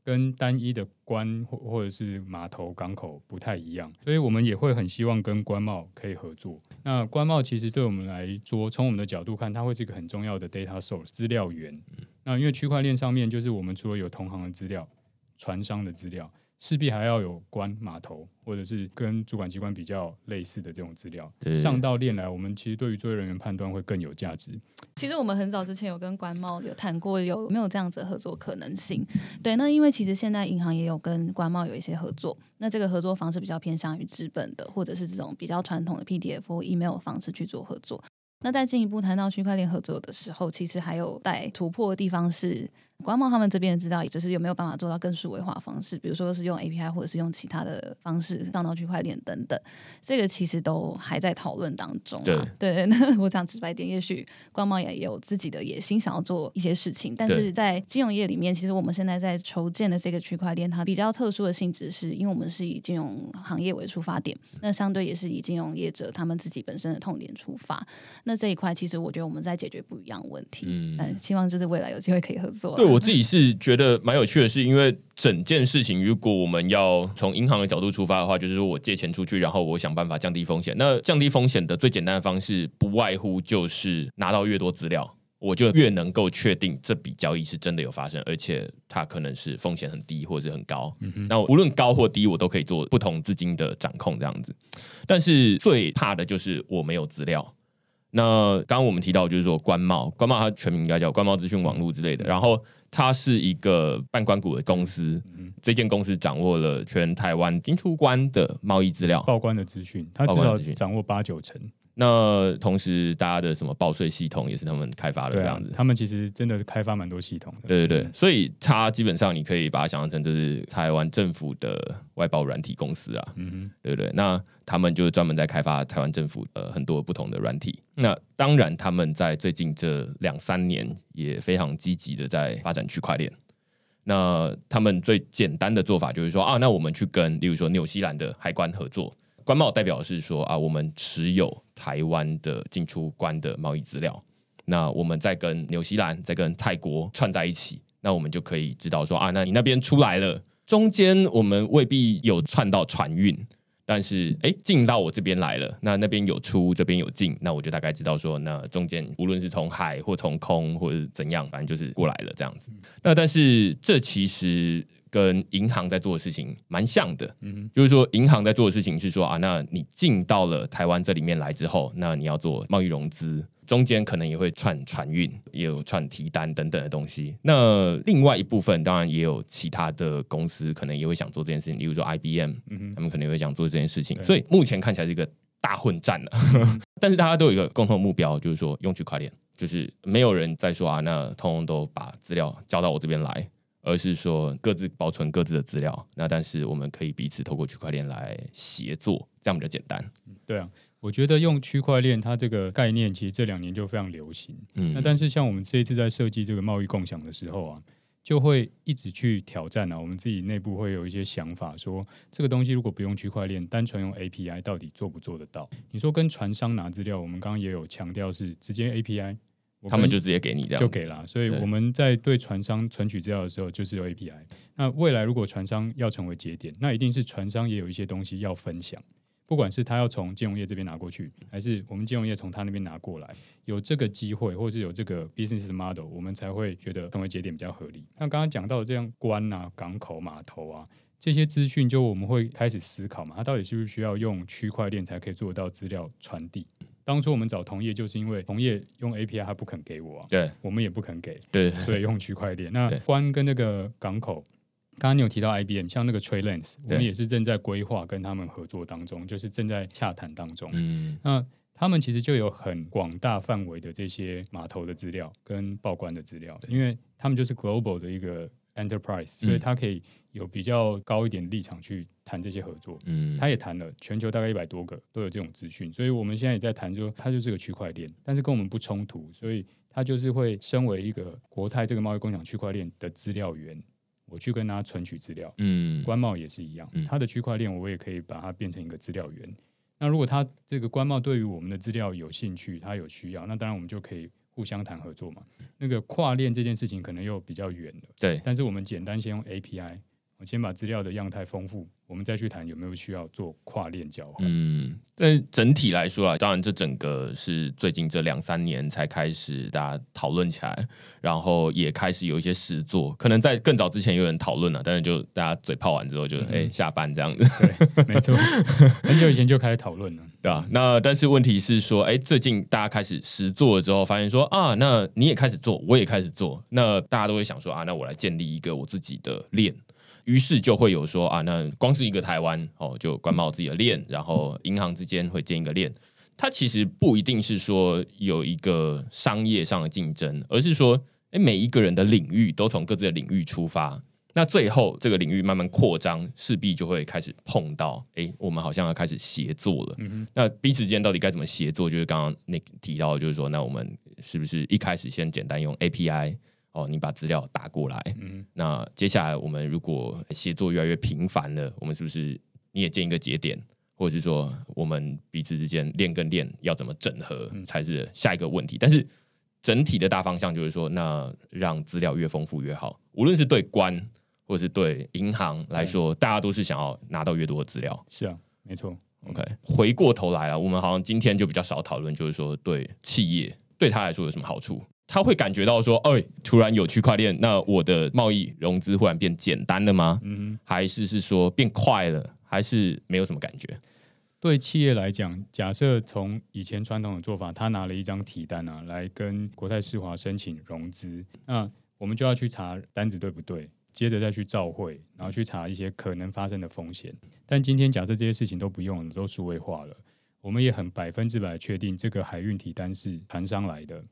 [0.03, 6.61] 跟单一的关或或者是码头港口不太一样，所以我们也会很希望跟关贸可以合作。
[6.83, 11.73] 那关贸其实对我们来说，从我们的角度看，它会是一个很重要的 data source 资料源。
[12.25, 14.87] 那因为区块链上面就是我们除了有同行的资料、
[15.37, 16.29] 船商的资料。
[16.63, 21.29] 势必还要有关码头，或者是跟主管机关比较类似的这种资料
[21.61, 24.49] 上到链来，我们其实对于作业人员判断会更有价值。
[24.95, 29.05] 其实我们很早之前有跟官贸有谈过，有没有这样子的合作可能性？
[29.43, 38.01] 对，那因为其实现在银行也有跟官贸有一些合作，那这个合作方式比较偏向于资本的，或者是这种比较传统的 PDF 或 email 方式去做合作。
[38.39, 42.71] 那在进一步谈到区块链合作的时候，其实还有待突破的地方是。
[43.03, 49.59] 关贸他们这边的资料，也就是有没有办法做到更数位化方式，比如说是用 API 或者是用其他的方式上到区块链等等，
[50.01, 52.23] 这个其实都还在讨论当中啊。
[52.57, 67.85] 对，对， 那我讲直白点，也许官茂也有自己的野心，想要做一些事情，但是在金融业里面，其实我们现在在筹建的这个区块链，它比较特殊的性质，是因为我们是以金融行业为出发点，那相对也是以金融业者他们自己本身的痛点出发。
[68.23, 70.65] 那这一块，其实我觉得我们在解决不一样的问题。
[70.69, 72.75] 嗯，希望就是未来有机会可以合作。
[72.93, 80.75] 我自己是觉得蛮有趣的，是因为整件事情，如果我们要从银行的角度出发的话，就是说我借钱出去，然后我想办法降低风险。
[80.77, 90.95] 那降低风险的最简单的方式，不外乎就是拿到越多资料，我就越能够确定这笔交易是真的有发生，而且它可能是风险很低或者是很高。
[91.01, 91.27] 嗯。
[91.27, 94.55] 那无论高或低，我都可以做不同资金的掌控这样子。
[95.07, 97.53] 但是最怕的就是我没有资料。
[98.13, 102.63] 那刚刚我们提到，就是说官贸，官贸它全名应该叫官贸资讯网络之类的，然后。
[102.95, 111.59] 它是一个半官股的公司，嗯、这间公司掌握了全台湾进出关的贸易资料、报关的资讯，它至少掌握八九成。
[111.95, 115.69] 那同时，大家的什么报税系统也是他们开发的这样子。
[115.69, 117.67] 啊、他们其实真的开发蛮多系统的。
[117.67, 123.33] 对对对，所以它基本上你可以把它想象成就是台湾政府的外包软体公司啊。
[123.35, 124.11] 嗯哼，对不对？
[124.15, 127.79] 那他们就是专门在开发台湾政府呃很多不同的软体。
[127.93, 133.31] 那当然，他们在最近这两三年也非常积极的在发展区块链。
[134.05, 139.15] 那他们最简单的做法就是说啊，那我们去跟例如说纽西兰的海关合作。
[139.45, 144.19] 关贸代表的是说啊，我们持有台湾的进出关的贸易资料，
[144.65, 153.37] 那我们再跟纽西兰、再跟泰国串在一起，那我们就可以知道说啊，那你那边出来了，中间我们未必有串到船运。
[153.85, 162.71] 但是，哎，进到我这边来了，那那边有出，这边有进，那我就大概知道说，那中间无论是从海或从空或者是怎样，反正就是过来了这样子。
[163.01, 173.45] 那但是这其实跟银行在做的事情蛮像的，嗯，就是说银行在做的事情是说啊，那你进到了台湾这里面来之后，那你要做贸易融资。
[173.65, 177.37] 中间可能也会串船运，也有串提单等等的东西。
[177.43, 184.21] 那另外一部分当然也有其他的公司，可能也会想做这件事情，例如说 IBM，嗯，他们可能也会想做这件事情。
[184.21, 185.25] 所以目前看起来是一个
[185.61, 193.49] 大混战了，嗯、 但是大家都有一个共同目标，就是说用区块链，就是没有人在说啊，那通通都把资料交到我这边来，
[193.83, 196.07] 而是说各自保存各自的资料。
[196.15, 200.03] 那但是我们可以彼此透过区块链来协作，这样比较简单。
[200.47, 200.67] 对啊。
[201.03, 204.55] 我觉得用区块链，它这个概念其实这两年就非常流行。
[204.75, 207.83] 嗯，那但是像我们这一次在设计这个贸易共享的时候啊，
[208.23, 215.69] 就会一直去挑战啊，我们自己内部会有一些想法，说这个东西如果不用区块链，单纯用 API，到底做不做得到？
[215.91, 219.35] 你说跟船商拿资料，我们刚刚也有强调是直接 API，
[219.89, 221.25] 他们就直接给你这样就给了。
[221.27, 224.33] 所以我们在对船商存取资料的时候，就是有 API。
[224.75, 229.01] 那未来如果船商要成为节点，那一定是船商也有一些东西要分享。
[229.45, 238.05] 不管是他要从金融业这边拿过去，还是我们金融业从他那边拿过来，有这个机会，或是有这个 business model，我们才会觉得成为节点比较合理。
[238.17, 240.87] 那刚刚讲到的这样关啊、港口、码头啊
[241.19, 246.65] 这些资讯，就我们会开始思考嘛，它到底是不是需要用区块链才可以做得到资料传递？
[247.03, 252.71] 当初我们找同业，就是因为同业用 API 他不肯给我，对，我们也不肯给，对，所以用区块链。
[252.71, 254.43] 那关跟那个港口。
[254.99, 260.69] 刚刚你有提到 IBM，像那个 TradeLens，我们也是正在规划跟他们合作当中，就是正在洽谈当中。
[260.73, 272.97] 嗯，那他们其实就有很广大范围的这些码头的资料跟报关的资料，因为他们就是 global 的一个 enterprise，所以他可以有比较高一点的立场去谈这些合作。
[273.05, 283.81] 嗯，他也谈了全球大概一百多个都有这种资讯，所以我们现在也在谈，说它就是个区块链，但是跟我们不冲突，所以它就是会身为一个国泰这个贸易共享区块链的资料源。
[284.25, 289.55] 我去跟他存取资料，嗯，官贸也是一样，它、的区块链我也可以把它变成一个资料源。
[289.99, 295.43] 那如果他这个官贸对于我们的资料有兴趣，他有需要，那当然我们就可以互相谈合作嘛。
[295.77, 298.41] 那个跨链这件事情可能又比较远了，对。
[298.45, 299.99] 但是我们简单先用 API，
[300.43, 301.87] 我先把资料的样态丰富。
[302.05, 304.45] 我们再去谈有没有需要做跨链交换。
[304.45, 310.85] 嗯，但整体来说啊，当然这整个是最近这两三年才开始大家讨论起来，
[311.21, 313.13] 然后也开始有一些实作。
[313.13, 317.65] 可能在更早之前有人讨论了，但是就大家嘴炮完之后就哎、嗯欸、下班这样子。
[317.95, 318.35] 对，没错，
[319.01, 320.67] 很久以前就开始讨论了，对吧、啊？
[320.71, 329.73] 那但是问题是说，哎、欸，最近大家开始实做了之后，发现说啊，那你也开始做，我也开始做，那大家都会想说啊，那我来建立一个我自己的链。
[330.25, 335.93] 于是就会有说啊，那光是一个台湾哦，就关贸自己的链，然后银行之间会建一个链。
[336.35, 340.99] 它其实不一定是说有一个商业上的竞争，而是说，
[341.31, 344.01] 诶，每一个人的领域都从各自的领域出发，
[344.33, 349.95] 那最后这个领域慢慢扩张，势必就会开始碰到，诶，我们好像要开始协作了。
[349.99, 350.25] 嗯。
[350.33, 351.87] 那彼此之间到底该怎么协作？
[351.87, 356.35] 就是刚刚那提到，就是说，那我们是不是一开始先简单用 API？
[356.73, 362.39] 哦，你把资料打过来，嗯，那接下来我们如果协作越来越频繁了，我们是不是
[362.71, 363.57] 你也建一个节点，
[363.95, 368.77] 或者是说我们彼此之间链跟链要怎么整合才是下一个问题？
[368.79, 369.07] 但是
[369.61, 373.95] 整体的大方向就是说，那让资料越丰富越好，无论是对官
[374.45, 378.05] 或者是对银行来说，大家都是想要拿到越多的资料。
[378.09, 378.97] 是啊，没错。
[379.27, 384.83] OK，回过头来了，我们好像今天就比较少讨论，就是说对企业对他来说有什么好处？
[385.05, 390.19] 他会感觉到说，哎、突然有区块链，那我的贸易融资忽然变简单了吗？
[390.23, 393.67] 嗯，还是是说变快了，还是没有什么感觉？
[394.39, 407.13] 对企业来讲，假设从以前传统的做法，他拿了一张提单啊，来跟国泰世华申请融资，那我们就要去查单子对不对，接着再去照会，然后去查一些可能发生的风险。
[407.45, 409.95] 但今天假设这些事情都不用了，都数位化了，
[410.41, 414.03] 我们也很百分之百确定这个海运提单是船商来的。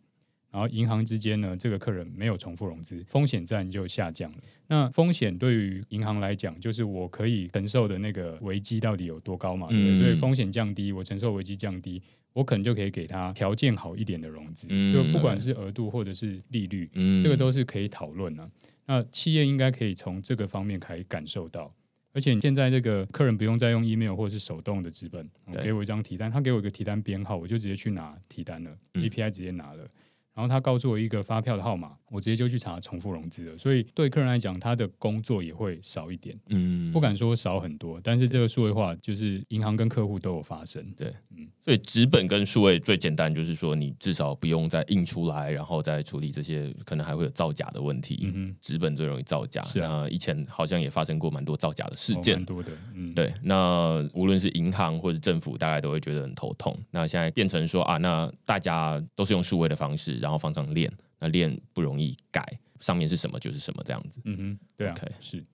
[0.52, 4.38] 然后银行之间呢，这个客人没有重复融资，风险自然就下降了。
[4.68, 9.68] 那风险对于银行来讲，就是我可以承受的那个危机到底有多高嘛？
[9.72, 12.02] 嗯、所以风险降低，我承受危机降低，
[12.34, 18.50] 我可能就可以给他条件好一点的融资，嗯、就不管是额度或者是利率，嗯、这个都是可以讨论的。
[18.86, 21.74] 那企业应该可以从这个方面可以感受到，
[22.12, 25.30] 而且现在这个客人不用再用 email 或者是手动的纸本，
[25.64, 29.88] 给我一张提单，他给我一个提单编号，我就直接去拿提单了，嗯、API 直接拿了。
[30.34, 33.58] 然后他告诉我一个发票的号码，我直接就去查重复融资了。
[33.58, 36.38] 所以对客人来讲，他的工作也会少一点。
[36.50, 40.86] 嗯，不敢说少很多，但是这个数位化就是银行跟客户都有发生。
[40.96, 48.32] 对，嗯，所以纸本跟数位最简单就是说，你至少不用再印出来，然后再处理这些可能还会有造假的问题。
[48.34, 49.64] 嗯，纸本最容易造假。
[49.64, 52.36] 是啊，以前好像也发生过蛮多造假的事件。
[52.36, 52.72] 蛮多的。
[52.94, 53.34] 嗯，对。
[53.42, 56.78] 那无论是银行或者政府，大概都会觉得很头痛。
[56.92, 60.12] 那现在变成说啊，那大家都是用数位的方式。
[60.22, 60.92] 然后放上链，
[61.22, 62.44] 那链不容易改，
[62.82, 64.20] 上面是什么就是什么这样子。
[64.26, 65.10] 嗯哼，对啊，okay.
[65.22, 65.46] 是。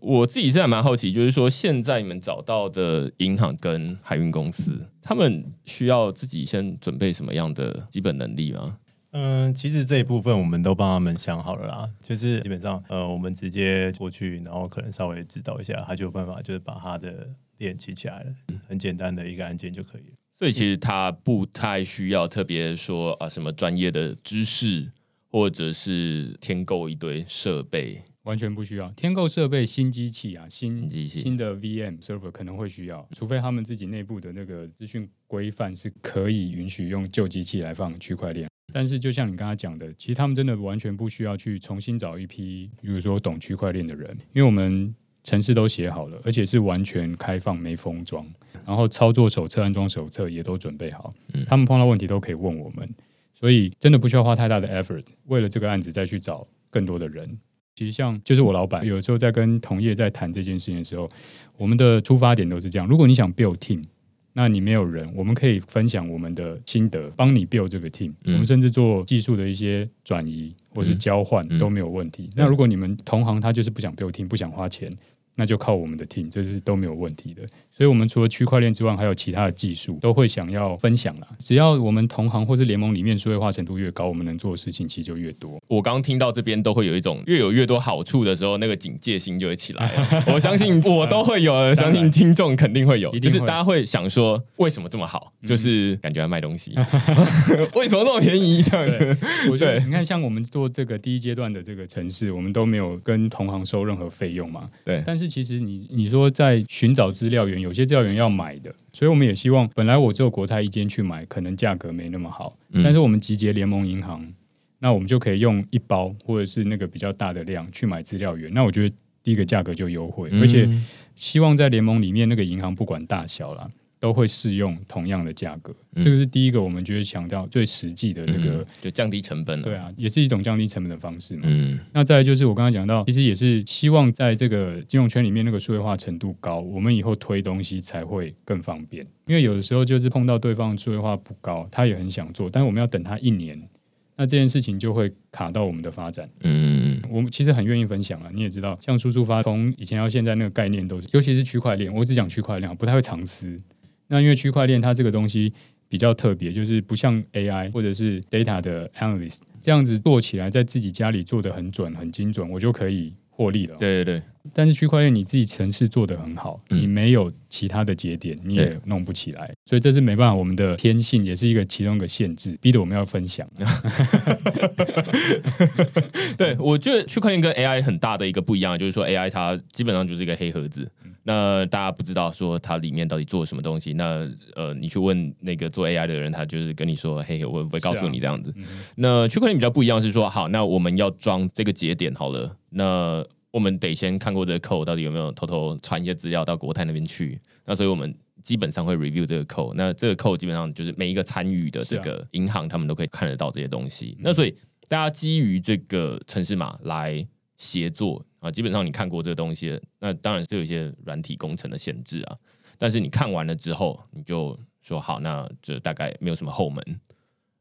[0.00, 8.78] 我自己是还蛮好奇，就是说现在你们找到的银行跟海运公司，他们需要自己先准备什么样的基本能力吗？
[9.12, 17.28] 嗯，其实这一部分我们都帮他们想好了啦，就是基本上呃，我们直接过去，然后可能稍微指导一下，他就有办法就是把他的
[17.58, 18.34] 链起起来了，
[18.66, 20.16] 很简单的一个按键就可以了。
[20.42, 24.90] 所以其实他不太需要特别说啊什么专业的知识，
[25.30, 29.64] 或者是添购一堆设备，完全不需要添购设备。
[29.64, 38.48] 新机器啊，新机器、新的 VM server 可能会需要，除非他们自己内部的那个资讯规范是可以允许用旧机器来放区块链。
[38.74, 44.92] 但是就像你刚才讲的，其实他们真的完全不需要去重新找一批，比如说懂区块链的人，因为我们
[45.22, 48.26] 程式都写好了，而且是完全开放没封装。
[48.64, 52.88] 然后操作手册、安装手册也都准备好，嗯，他们碰到问题都可以问我们，
[53.34, 57.38] 所以真的不需要花太大的 effort，为了这个案子再去找更多的人。
[57.74, 61.08] 其实像就是我老板有时候在跟同业在谈这件事情的时候，
[61.56, 63.82] 我们的出发点都是这样：如果你想 build team，
[64.34, 68.34] 那你没有人，我们可以分享我们的心得，帮你 build 这个 team，嗯。
[68.34, 72.30] 我们甚至做技术的一些转移或是交换都没有问题。
[72.36, 74.88] 那如果你们同行他就是不想 build team，不想花钱。
[75.34, 77.46] 那就靠我们的 team，这是都没有问题的。
[77.74, 81.28] 所以，我们除了区块链之外，还有其他的技术都会想要分享啦。
[81.38, 85.58] 只要我们同行或是联盟里面数位化程度越高，我们能做的事情其实就越多。
[85.66, 89.90] 我刚刚听到这边都会有一种越有越多好处的时候，那个警戒心就会起来。
[90.32, 95.32] 我相信我都会有，相信听众肯定会有，就是大家会想说， 为什么这么好？
[95.42, 96.74] 就是感觉要卖东西，
[97.74, 98.62] 为什么那么便宜？
[98.62, 99.16] 这样对，
[99.50, 104.68] 我觉得你看，像我们做这个第一阶段的这个城市，我们都没有跟同行收任何费用嘛。
[104.84, 105.22] 对，但是。
[105.22, 112.54] 是，其实你你说在寻找资料源，有些资料源要买的，所以我们也希望，本来我只有国泰一间去买，可能价格没那么好，
[112.84, 114.26] 但是我们集结联盟银行，
[114.80, 120.68] 那我们就可以用一包或者是那个比较大的量去买资料源，那我觉得第一个价格就优惠，而且
[121.16, 123.70] 希望在联盟里面那个银行不管大小啦。
[124.02, 125.72] 都会适用同样的价格，
[126.02, 129.62] 这个是第一个，我们觉得强调最实际的这个，嗯、就降低成本了。
[129.62, 131.42] 对啊，也是一种降低成本的方式嘛。
[131.44, 139.06] 嗯，那再来就是我刚才讲到，其实也是希望在这个金融圈里面那个数位化程度高，我们以后推东西才会更方便。
[139.28, 143.56] 因为有的时候就是碰到对方数位化不高，他也很想做，但是我们要等他一年，
[144.16, 146.28] 那这件事情就会卡到我们的发展。
[146.40, 153.56] 嗯，我们其实很愿意分享啊，你也知道，像输出发从以前到现在那个概念都是，尤其是区块链，我只讲区块链，不太会藏私。
[154.12, 155.50] 那因为区块链它这个东西
[155.88, 163.74] 比较特别，就是不像 AI 或者是 data 的 analyst 这样子做起来，在自己家里做的很准、很精准，我就可以获利了。
[163.78, 164.22] 对对对。
[164.52, 173.48] 但是区块链你自己城市做的很好，你没有其他的节点，你也弄不起来，所以这是没办法，我们的天性也是一个其中一个限制，逼得我们要分享。
[176.36, 180.90] 对，我觉得区块链跟 AI 很大的一个不一样，就是说 AI 它基本上就是一个黑盒子。
[181.24, 188.50] 那大家不知道说它里面到底做什么东西，那呃，你去问那个做 AI 的人，他就是跟你说，嘿我，我会告诉你这样子。
[188.50, 188.64] 啊嗯、
[188.96, 197.40] 那区块链比较不一样是说，好，那我们要装这个节点好了，那我们得先看过这个 code 到底有没有偷偷传一些资料到国泰那边去。
[197.64, 198.12] 那所以我们
[198.42, 204.16] 基本上会 review 这个 code，那这个 code 基本上就是每一个参与的这个银行，他们都可以看得到这些东西。
[204.18, 204.52] 啊、那所以
[204.88, 207.24] 大家基于这个城市码来
[207.56, 208.24] 协作。
[208.42, 212.36] 啊，基本上你看过这个东西，那当然是有一些软体工程的限制啊。
[212.76, 216.84] 但是你看完了之后，你就说好，那这大概没有什么后门，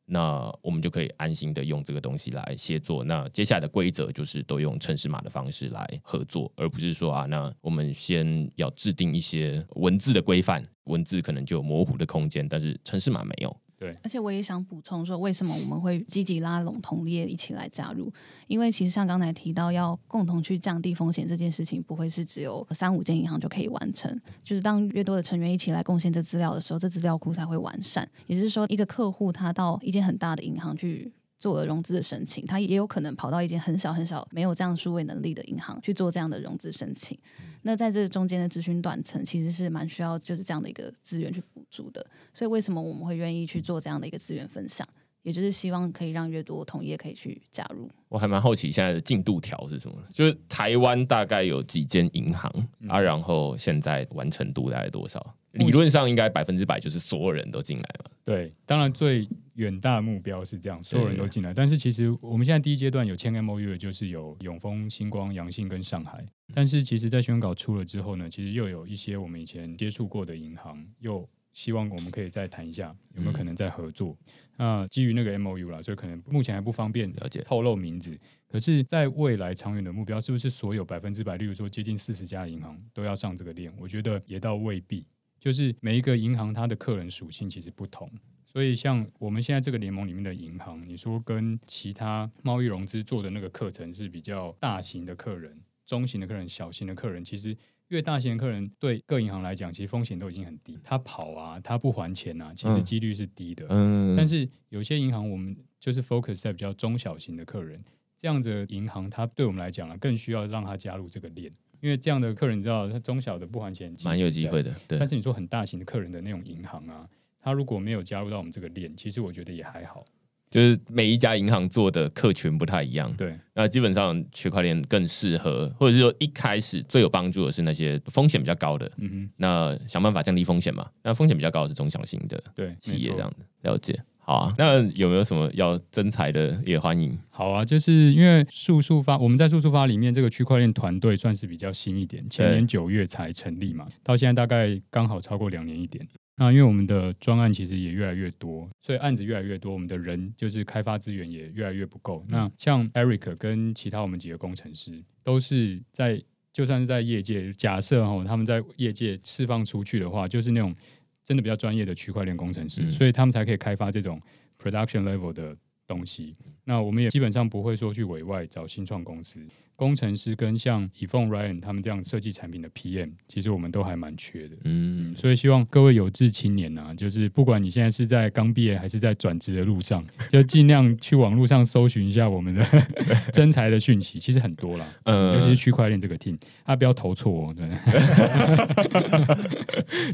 [0.05, 3.03] 那我们就可以安心的用这个东西来协作。
[3.03, 13.55] 那接下来的规则就是都用程式码的方式来合作，而不是说啊，那我们先要制定一些文字的规范，文字可能就有模糊的空间，但是程式码没有。
[13.81, 18.13] 对，而且我也想补充说，为什么我们会积极拉拢同业一起来加入？
[18.45, 24.15] 因为其实像刚才提到，要共同去降低风险这件事情，不会是只有三五间银行就可以完成。
[24.43, 28.07] 就是当越多的成员一起来贡献这资料的时候，这资料库才会完善。
[28.27, 31.11] 也就是说，一个客户他到一间很大的银行去。
[31.41, 37.17] 做了融资的申请，他也有可能跑到一间很小很小、没有这样数位能力的银行去做这样的融资申请。
[37.63, 42.05] 那在这中间的咨询短程，其实是蛮需要就是这样的一个资源去补助的。
[42.33, 44.87] 所以为什么我们会愿意去做这样的一个资源分享？
[45.23, 47.87] 也就是希望可以让越多同业可以去加入。
[48.09, 49.95] 我还蛮好奇现在的进度条是什么？
[50.11, 52.99] 就是台湾大概有几间银行、嗯、啊？
[52.99, 55.35] 然后现在完成度大概多少？
[55.51, 58.09] 理论上应该百分之百就是所有人都进来嘛。
[58.23, 59.27] 对，当然最
[59.61, 61.53] 远大目标是这样，所有人都进来。
[61.53, 66.25] 但是其实我们现在第一阶段有签 MOU 的就是有永丰、星光、阳信跟上海。
[66.53, 71.27] 但是其实，在宣稿出了之后呢，其实又有一些我们以前接触过的银行又。
[71.53, 74.17] 希望我们可以再谈一下，有没有可能再合作？
[74.55, 78.17] 那、嗯、基于那个 MOU 啦，所以可能目前还不方便了解透露名字。
[78.47, 83.69] 可是，在未来长远的目标，是不是所有百分之百，例如说接近四十家银行都要上这个链？
[83.77, 85.05] 我觉得也倒未必。
[85.41, 88.09] 就是每一个银行它的客人属性其实不同，
[88.51, 97.55] 所以像我们现在这个联盟里面的银行，你说跟其他贸易融资做的那个课程是比较大型的客人、中型的客人、小型的客人，其实。
[97.91, 100.79] 越大型的客人对各银行来讲，其实风险都已经很低。
[100.81, 103.65] 他跑啊，他不还钱啊，其实几率是低的。
[103.69, 107.77] 嗯，但是有些银行，我们就是 focus 在比较中小型的客人，
[108.15, 114.73] 这样子的银行，它对我们来讲啊，更需要让他加入这个链，因为这样的客人，你知道，他中小的不还钱，蛮有机会的。
[114.87, 114.97] 对。
[114.97, 117.05] 但是你说很大型的客人的那种银行啊，
[117.41, 120.05] 他如果没有加入到我们这个链，其实我觉得也还好。
[120.49, 123.39] 就是每一家银行做的客群不太一样，对。
[123.53, 129.29] 那基本上区块链更适合，或者是说一开始最有帮助的是那些风险比较高的，嗯哼。
[129.37, 130.85] 那想办法降低风险嘛。
[131.03, 133.97] 那风险比较高的是中小型的对企业这样的了解。
[134.23, 137.17] 好啊，那有没有什么要征才的也欢迎？
[137.29, 146.05] 好啊，就是因为速速发，我们在速速发里面这个区块链团队算是比较新一点，前年九月才成立嘛，到现在大概刚好超过两年一点。
[146.37, 152.25] 那因为我们的专案其实也越来越多，所以案子越来越多，我们的人就是开发资源也越来越不够。
[152.27, 156.19] 那像 Eric 跟其他我们几个工程师，都是在
[156.51, 160.75] 就算是在业界，假设哦他们在业界释放出去的话，就是那种
[161.23, 164.19] 真的比较专业的区块链工程师，所以他们才可以开发这种
[164.57, 165.55] production level 的
[165.85, 166.35] 东西。
[166.63, 169.45] 那我们也基本上不会说去委外找新创公司。
[169.81, 174.55] 工程师跟像 Yvonne Ryan 他们这样设计产品的 PM，其实我们都还蛮缺的。
[174.65, 182.63] 嗯，所以希望各位有志青年啊，就是不管你现在是在刚毕业还是在转职的路上，就尽量去网络上搜寻一下我们的
[183.33, 184.85] 真才的讯息，其实很多啦。
[185.05, 187.55] 嗯，尤其是区块链这个 team，啊，不要投错哦。
[187.57, 187.67] 对，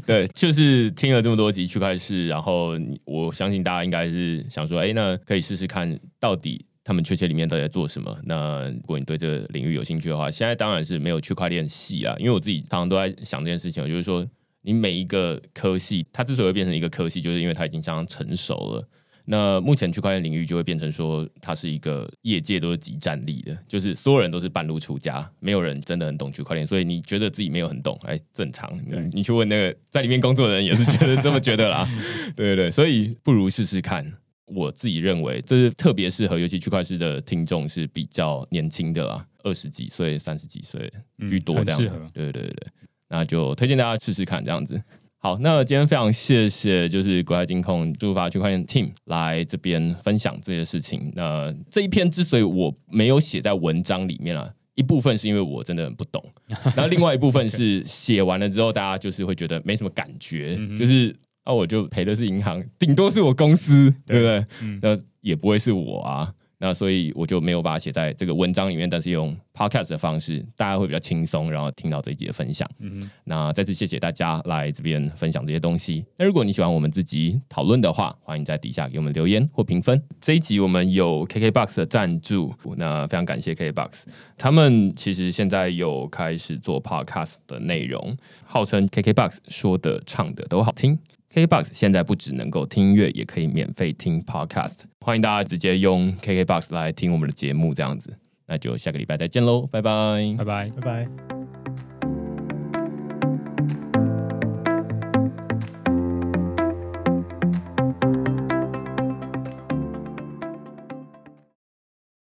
[0.06, 2.70] 对，就是听了这么多集区块链，然后
[3.04, 6.64] 我相信大家应该是想说，哎，那可以试试看到底。
[6.88, 8.18] 他们确切里面到底在做什么？
[8.24, 12.16] 那如果你对这个领域有兴趣的话，现在当然是没有区块链系啊。
[12.18, 14.26] 因为我自己常常都在想这件事情，就是说，
[14.62, 18.88] 你每一个科系，它之所以会变成一个科系，就是因为它已经相当成熟了。
[19.26, 26.66] 那目前区块链领域就会变成说，它是一个业界都是集战力的，就是所有人都是半路出家，没有人真的很懂区块链。
[26.66, 28.72] 所以你觉得自己没有很懂，哎，正常。
[28.86, 31.86] 你你去问那个在里面工作的人，也是觉得这么觉得啦。
[32.34, 34.10] 对对对，所以不如试试看。
[34.54, 40.90] 我自己认为，这是特别适合，尤其区块链的听众是比较年轻的啦，二十几岁、三十几岁
[41.28, 41.80] 居多这样。
[41.82, 42.68] 嗯、对对对对，
[43.08, 44.82] 那就推荐大家试试看这样子。
[45.18, 51.12] 好，那今天非常谢谢，就是国泰金控速速发区块链 team 来这边分享这些事情。
[51.14, 61.14] 那这一篇之所以我没有写在文章里面啊，一部分是因为我真的很不懂， 然后另外一部分是写完了之后，大家就是会觉得没什么感觉，就是。
[61.48, 64.46] 那、啊、我就赔的是银行，顶多是我公司，对，对不对？
[64.62, 66.30] 嗯、那也不会是我啊。
[66.60, 72.68] 那所以我就没有把它写在这个文章里面，但是用 podcast 的方式，大家会比较轻松，然后听到这一集的分享。
[72.80, 76.04] 嗯，那再次谢谢大家来这边分享这些东西。
[76.18, 80.02] 那如果你喜欢我们自己讨论的话，欢迎在底下给我们留言或评分。
[80.20, 84.02] 这一集我们有 KKBOX 的赞助，那非常感谢 KKBOX，
[84.36, 90.98] 他们其实现在有开始做 podcast 的内容，号称 KKBOX 说的唱的都好听。
[91.32, 94.84] KKBOX 现在不只能够听音乐，也可以免费听 Podcast。
[95.00, 98.16] 欢迎大家直接用 KKBOX 来听我们的节目，这样子。
[98.46, 99.90] 那就下个礼拜再见喽，拜拜，
[100.38, 101.67] 拜拜，拜拜。